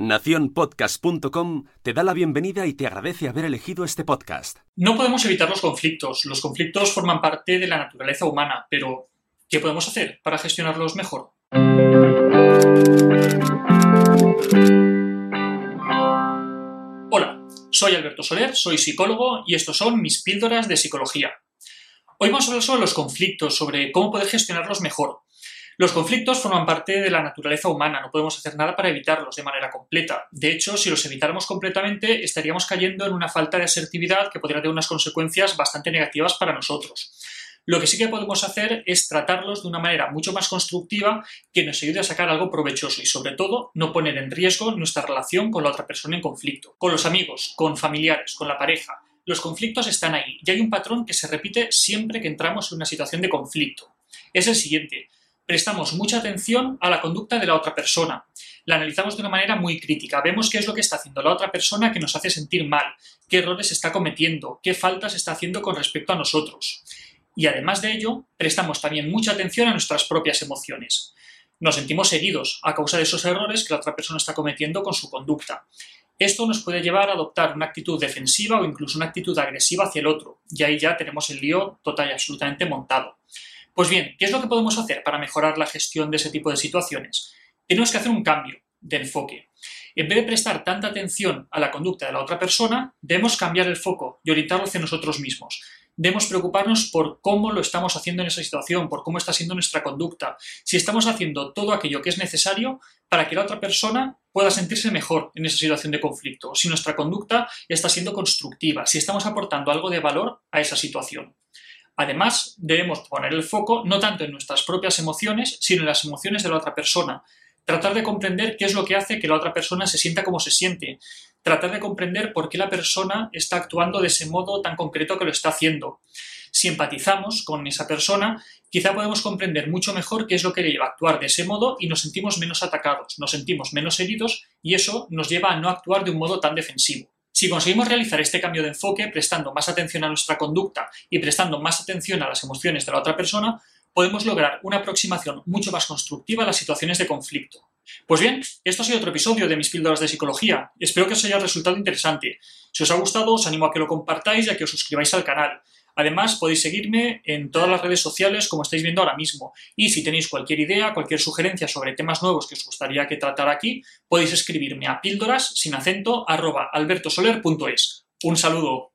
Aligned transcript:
Naciónpodcast.com 0.00 1.64
te 1.82 1.92
da 1.92 2.02
la 2.02 2.14
bienvenida 2.14 2.66
y 2.66 2.72
te 2.72 2.86
agradece 2.86 3.28
haber 3.28 3.44
elegido 3.44 3.84
este 3.84 4.02
podcast. 4.02 4.60
No 4.74 4.96
podemos 4.96 5.22
evitar 5.26 5.50
los 5.50 5.60
conflictos. 5.60 6.24
Los 6.24 6.40
conflictos 6.40 6.94
forman 6.94 7.20
parte 7.20 7.58
de 7.58 7.66
la 7.66 7.76
naturaleza 7.76 8.24
humana, 8.24 8.66
pero 8.70 9.10
¿qué 9.46 9.60
podemos 9.60 9.86
hacer 9.86 10.18
para 10.24 10.38
gestionarlos 10.38 10.96
mejor? 10.96 11.34
Hola, 17.10 17.46
soy 17.70 17.94
Alberto 17.94 18.22
Soler, 18.22 18.56
soy 18.56 18.78
psicólogo 18.78 19.44
y 19.46 19.54
estos 19.54 19.76
son 19.76 20.00
mis 20.00 20.22
píldoras 20.22 20.66
de 20.66 20.78
psicología. 20.78 21.30
Hoy 22.18 22.30
vamos 22.30 22.46
a 22.46 22.52
hablar 22.52 22.62
sobre 22.62 22.80
los 22.80 22.94
conflictos, 22.94 23.54
sobre 23.54 23.92
cómo 23.92 24.10
poder 24.10 24.28
gestionarlos 24.28 24.80
mejor. 24.80 25.20
Los 25.80 25.92
conflictos 25.92 26.40
forman 26.40 26.66
parte 26.66 27.00
de 27.00 27.10
la 27.10 27.22
naturaleza 27.22 27.70
humana, 27.70 28.02
no 28.02 28.10
podemos 28.10 28.36
hacer 28.36 28.54
nada 28.54 28.76
para 28.76 28.90
evitarlos 28.90 29.34
de 29.34 29.42
manera 29.42 29.70
completa. 29.70 30.28
De 30.30 30.52
hecho, 30.52 30.76
si 30.76 30.90
los 30.90 31.06
evitáramos 31.06 31.46
completamente, 31.46 32.22
estaríamos 32.22 32.66
cayendo 32.66 33.06
en 33.06 33.14
una 33.14 33.30
falta 33.30 33.56
de 33.56 33.64
asertividad 33.64 34.30
que 34.30 34.40
podría 34.40 34.60
tener 34.60 34.72
unas 34.72 34.86
consecuencias 34.86 35.56
bastante 35.56 35.90
negativas 35.90 36.34
para 36.34 36.52
nosotros. 36.52 37.14
Lo 37.64 37.80
que 37.80 37.86
sí 37.86 37.96
que 37.96 38.08
podemos 38.08 38.44
hacer 38.44 38.82
es 38.84 39.08
tratarlos 39.08 39.62
de 39.62 39.68
una 39.68 39.78
manera 39.78 40.10
mucho 40.10 40.34
más 40.34 40.50
constructiva 40.50 41.24
que 41.50 41.64
nos 41.64 41.82
ayude 41.82 42.00
a 42.00 42.04
sacar 42.04 42.28
algo 42.28 42.50
provechoso 42.50 43.00
y 43.00 43.06
sobre 43.06 43.32
todo 43.32 43.70
no 43.72 43.90
poner 43.90 44.18
en 44.18 44.30
riesgo 44.30 44.72
nuestra 44.72 45.06
relación 45.06 45.50
con 45.50 45.62
la 45.64 45.70
otra 45.70 45.86
persona 45.86 46.14
en 46.14 46.20
conflicto, 46.20 46.74
con 46.76 46.92
los 46.92 47.06
amigos, 47.06 47.54
con 47.56 47.78
familiares, 47.78 48.34
con 48.34 48.48
la 48.48 48.58
pareja. 48.58 49.00
Los 49.24 49.40
conflictos 49.40 49.86
están 49.86 50.14
ahí 50.14 50.40
y 50.42 50.50
hay 50.50 50.60
un 50.60 50.68
patrón 50.68 51.06
que 51.06 51.14
se 51.14 51.26
repite 51.26 51.68
siempre 51.70 52.20
que 52.20 52.28
entramos 52.28 52.70
en 52.70 52.76
una 52.76 52.84
situación 52.84 53.22
de 53.22 53.30
conflicto. 53.30 53.94
Es 54.34 54.46
el 54.46 54.56
siguiente 54.56 55.08
prestamos 55.50 55.94
mucha 55.94 56.18
atención 56.18 56.78
a 56.80 56.88
la 56.88 57.00
conducta 57.00 57.36
de 57.36 57.44
la 57.44 57.56
otra 57.56 57.74
persona. 57.74 58.24
La 58.66 58.76
analizamos 58.76 59.16
de 59.16 59.22
una 59.22 59.30
manera 59.30 59.56
muy 59.56 59.80
crítica. 59.80 60.20
Vemos 60.22 60.48
qué 60.48 60.58
es 60.58 60.66
lo 60.68 60.72
que 60.72 60.80
está 60.80 60.94
haciendo 60.94 61.20
la 61.22 61.32
otra 61.32 61.50
persona 61.50 61.90
que 61.90 61.98
nos 61.98 62.14
hace 62.14 62.30
sentir 62.30 62.68
mal, 62.68 62.84
qué 63.28 63.38
errores 63.38 63.72
está 63.72 63.90
cometiendo, 63.90 64.60
qué 64.62 64.74
faltas 64.74 65.16
está 65.16 65.32
haciendo 65.32 65.60
con 65.60 65.74
respecto 65.74 66.12
a 66.12 66.16
nosotros. 66.16 66.84
Y 67.34 67.46
además 67.46 67.82
de 67.82 67.90
ello, 67.90 68.28
prestamos 68.36 68.80
también 68.80 69.10
mucha 69.10 69.32
atención 69.32 69.66
a 69.66 69.72
nuestras 69.72 70.04
propias 70.04 70.40
emociones. 70.42 71.14
Nos 71.58 71.74
sentimos 71.74 72.12
heridos 72.12 72.60
a 72.62 72.72
causa 72.72 72.98
de 72.98 73.02
esos 73.02 73.24
errores 73.24 73.64
que 73.64 73.74
la 73.74 73.80
otra 73.80 73.96
persona 73.96 74.18
está 74.18 74.34
cometiendo 74.34 74.84
con 74.84 74.94
su 74.94 75.10
conducta. 75.10 75.66
Esto 76.16 76.46
nos 76.46 76.62
puede 76.62 76.80
llevar 76.80 77.10
a 77.10 77.14
adoptar 77.14 77.56
una 77.56 77.66
actitud 77.66 77.98
defensiva 77.98 78.60
o 78.60 78.64
incluso 78.64 78.98
una 78.98 79.06
actitud 79.06 79.36
agresiva 79.36 79.86
hacia 79.86 79.98
el 79.98 80.06
otro, 80.06 80.42
y 80.48 80.62
ahí 80.62 80.78
ya 80.78 80.96
tenemos 80.96 81.28
el 81.30 81.40
lío 81.40 81.80
total 81.82 82.10
y 82.10 82.12
absolutamente 82.12 82.66
montado. 82.66 83.19
Pues 83.80 83.88
bien, 83.88 84.14
¿qué 84.18 84.26
es 84.26 84.30
lo 84.30 84.42
que 84.42 84.46
podemos 84.46 84.76
hacer 84.76 85.02
para 85.02 85.16
mejorar 85.16 85.56
la 85.56 85.64
gestión 85.64 86.10
de 86.10 86.18
ese 86.18 86.28
tipo 86.28 86.50
de 86.50 86.58
situaciones? 86.58 87.32
Tenemos 87.66 87.90
que 87.90 87.96
hacer 87.96 88.10
un 88.10 88.22
cambio 88.22 88.58
de 88.78 88.98
enfoque. 88.98 89.48
En 89.96 90.06
vez 90.06 90.16
de 90.16 90.24
prestar 90.24 90.64
tanta 90.64 90.88
atención 90.88 91.48
a 91.50 91.58
la 91.58 91.70
conducta 91.70 92.04
de 92.04 92.12
la 92.12 92.20
otra 92.20 92.38
persona, 92.38 92.94
debemos 93.00 93.38
cambiar 93.38 93.68
el 93.68 93.76
foco 93.76 94.20
y 94.22 94.32
orientarlo 94.32 94.66
hacia 94.66 94.82
nosotros 94.82 95.18
mismos. 95.18 95.62
Debemos 95.96 96.26
preocuparnos 96.26 96.90
por 96.92 97.22
cómo 97.22 97.52
lo 97.52 97.62
estamos 97.62 97.96
haciendo 97.96 98.20
en 98.20 98.28
esa 98.28 98.42
situación, 98.42 98.90
por 98.90 99.02
cómo 99.02 99.16
está 99.16 99.32
siendo 99.32 99.54
nuestra 99.54 99.82
conducta, 99.82 100.36
si 100.62 100.76
estamos 100.76 101.06
haciendo 101.06 101.54
todo 101.54 101.72
aquello 101.72 102.02
que 102.02 102.10
es 102.10 102.18
necesario 102.18 102.80
para 103.08 103.30
que 103.30 103.34
la 103.34 103.44
otra 103.44 103.60
persona 103.60 104.18
pueda 104.30 104.50
sentirse 104.50 104.90
mejor 104.90 105.32
en 105.34 105.46
esa 105.46 105.56
situación 105.56 105.90
de 105.90 106.00
conflicto, 106.00 106.54
si 106.54 106.68
nuestra 106.68 106.94
conducta 106.94 107.48
está 107.66 107.88
siendo 107.88 108.12
constructiva, 108.12 108.84
si 108.84 108.98
estamos 108.98 109.24
aportando 109.24 109.70
algo 109.70 109.88
de 109.88 110.00
valor 110.00 110.42
a 110.50 110.60
esa 110.60 110.76
situación. 110.76 111.34
Además, 112.00 112.54
debemos 112.56 113.00
poner 113.00 113.34
el 113.34 113.42
foco 113.42 113.82
no 113.84 114.00
tanto 114.00 114.24
en 114.24 114.32
nuestras 114.32 114.62
propias 114.62 114.98
emociones, 114.98 115.58
sino 115.60 115.82
en 115.82 115.86
las 115.86 116.02
emociones 116.06 116.42
de 116.42 116.48
la 116.48 116.56
otra 116.56 116.74
persona. 116.74 117.22
Tratar 117.62 117.92
de 117.92 118.02
comprender 118.02 118.56
qué 118.56 118.64
es 118.64 118.72
lo 118.72 118.86
que 118.86 118.96
hace 118.96 119.18
que 119.18 119.28
la 119.28 119.34
otra 119.34 119.52
persona 119.52 119.86
se 119.86 119.98
sienta 119.98 120.24
como 120.24 120.40
se 120.40 120.50
siente. 120.50 120.98
Tratar 121.42 121.70
de 121.72 121.78
comprender 121.78 122.32
por 122.32 122.48
qué 122.48 122.56
la 122.56 122.70
persona 122.70 123.28
está 123.34 123.56
actuando 123.56 124.00
de 124.00 124.06
ese 124.06 124.24
modo 124.30 124.62
tan 124.62 124.76
concreto 124.76 125.18
que 125.18 125.26
lo 125.26 125.30
está 125.30 125.50
haciendo. 125.50 126.00
Si 126.50 126.68
empatizamos 126.68 127.44
con 127.44 127.66
esa 127.66 127.86
persona, 127.86 128.42
quizá 128.70 128.94
podemos 128.94 129.20
comprender 129.20 129.68
mucho 129.68 129.92
mejor 129.92 130.26
qué 130.26 130.36
es 130.36 130.42
lo 130.42 130.54
que 130.54 130.62
le 130.62 130.70
lleva 130.72 130.86
a 130.86 130.88
actuar 130.88 131.20
de 131.20 131.26
ese 131.26 131.44
modo 131.44 131.76
y 131.80 131.86
nos 131.86 132.00
sentimos 132.00 132.38
menos 132.38 132.62
atacados, 132.62 133.18
nos 133.18 133.30
sentimos 133.30 133.74
menos 133.74 134.00
heridos 134.00 134.46
y 134.62 134.72
eso 134.72 135.06
nos 135.10 135.28
lleva 135.28 135.50
a 135.50 135.60
no 135.60 135.68
actuar 135.68 136.02
de 136.02 136.12
un 136.12 136.18
modo 136.18 136.40
tan 136.40 136.54
defensivo. 136.54 137.10
Si 137.40 137.48
conseguimos 137.48 137.88
realizar 137.88 138.20
este 138.20 138.38
cambio 138.38 138.60
de 138.60 138.68
enfoque 138.68 139.08
prestando 139.08 139.54
más 139.54 139.66
atención 139.66 140.04
a 140.04 140.08
nuestra 140.08 140.36
conducta 140.36 140.90
y 141.08 141.18
prestando 141.20 141.58
más 141.58 141.80
atención 141.80 142.22
a 142.22 142.28
las 142.28 142.44
emociones 142.44 142.84
de 142.84 142.92
la 142.92 142.98
otra 142.98 143.16
persona, 143.16 143.58
podemos 143.94 144.26
lograr 144.26 144.60
una 144.62 144.76
aproximación 144.76 145.42
mucho 145.46 145.72
más 145.72 145.86
constructiva 145.86 146.42
a 146.42 146.46
las 146.48 146.56
situaciones 146.58 146.98
de 146.98 147.06
conflicto. 147.06 147.70
Pues 148.06 148.20
bien, 148.20 148.42
esto 148.62 148.82
ha 148.82 148.84
sido 148.84 148.98
otro 148.98 149.08
episodio 149.08 149.48
de 149.48 149.56
mis 149.56 149.70
píldoras 149.70 150.00
de 150.00 150.08
psicología. 150.08 150.70
Espero 150.78 151.06
que 151.06 151.14
os 151.14 151.24
haya 151.24 151.38
resultado 151.38 151.78
interesante. 151.78 152.40
Si 152.72 152.82
os 152.82 152.90
ha 152.90 152.96
gustado, 152.96 153.32
os 153.32 153.46
animo 153.46 153.64
a 153.64 153.72
que 153.72 153.78
lo 153.78 153.86
compartáis 153.86 154.46
y 154.46 154.50
a 154.50 154.56
que 154.58 154.64
os 154.64 154.70
suscribáis 154.70 155.14
al 155.14 155.24
canal. 155.24 155.62
Además, 156.00 156.36
podéis 156.36 156.62
seguirme 156.62 157.20
en 157.24 157.50
todas 157.50 157.68
las 157.68 157.82
redes 157.82 158.00
sociales 158.00 158.48
como 158.48 158.62
estáis 158.62 158.82
viendo 158.82 159.02
ahora 159.02 159.16
mismo. 159.16 159.52
Y 159.76 159.90
si 159.90 160.02
tenéis 160.02 160.28
cualquier 160.28 160.60
idea, 160.60 160.94
cualquier 160.94 161.20
sugerencia 161.20 161.68
sobre 161.68 161.92
temas 161.92 162.22
nuevos 162.22 162.48
que 162.48 162.54
os 162.54 162.64
gustaría 162.64 163.06
que 163.06 163.16
tratara 163.16 163.52
aquí, 163.52 163.82
podéis 164.08 164.32
escribirme 164.32 164.86
a 164.86 165.00
píldoras 165.00 165.52
sin 165.54 165.74
acento 165.74 166.24
albertosoler.es. 166.26 168.06
Un 168.22 168.36
saludo. 168.36 168.92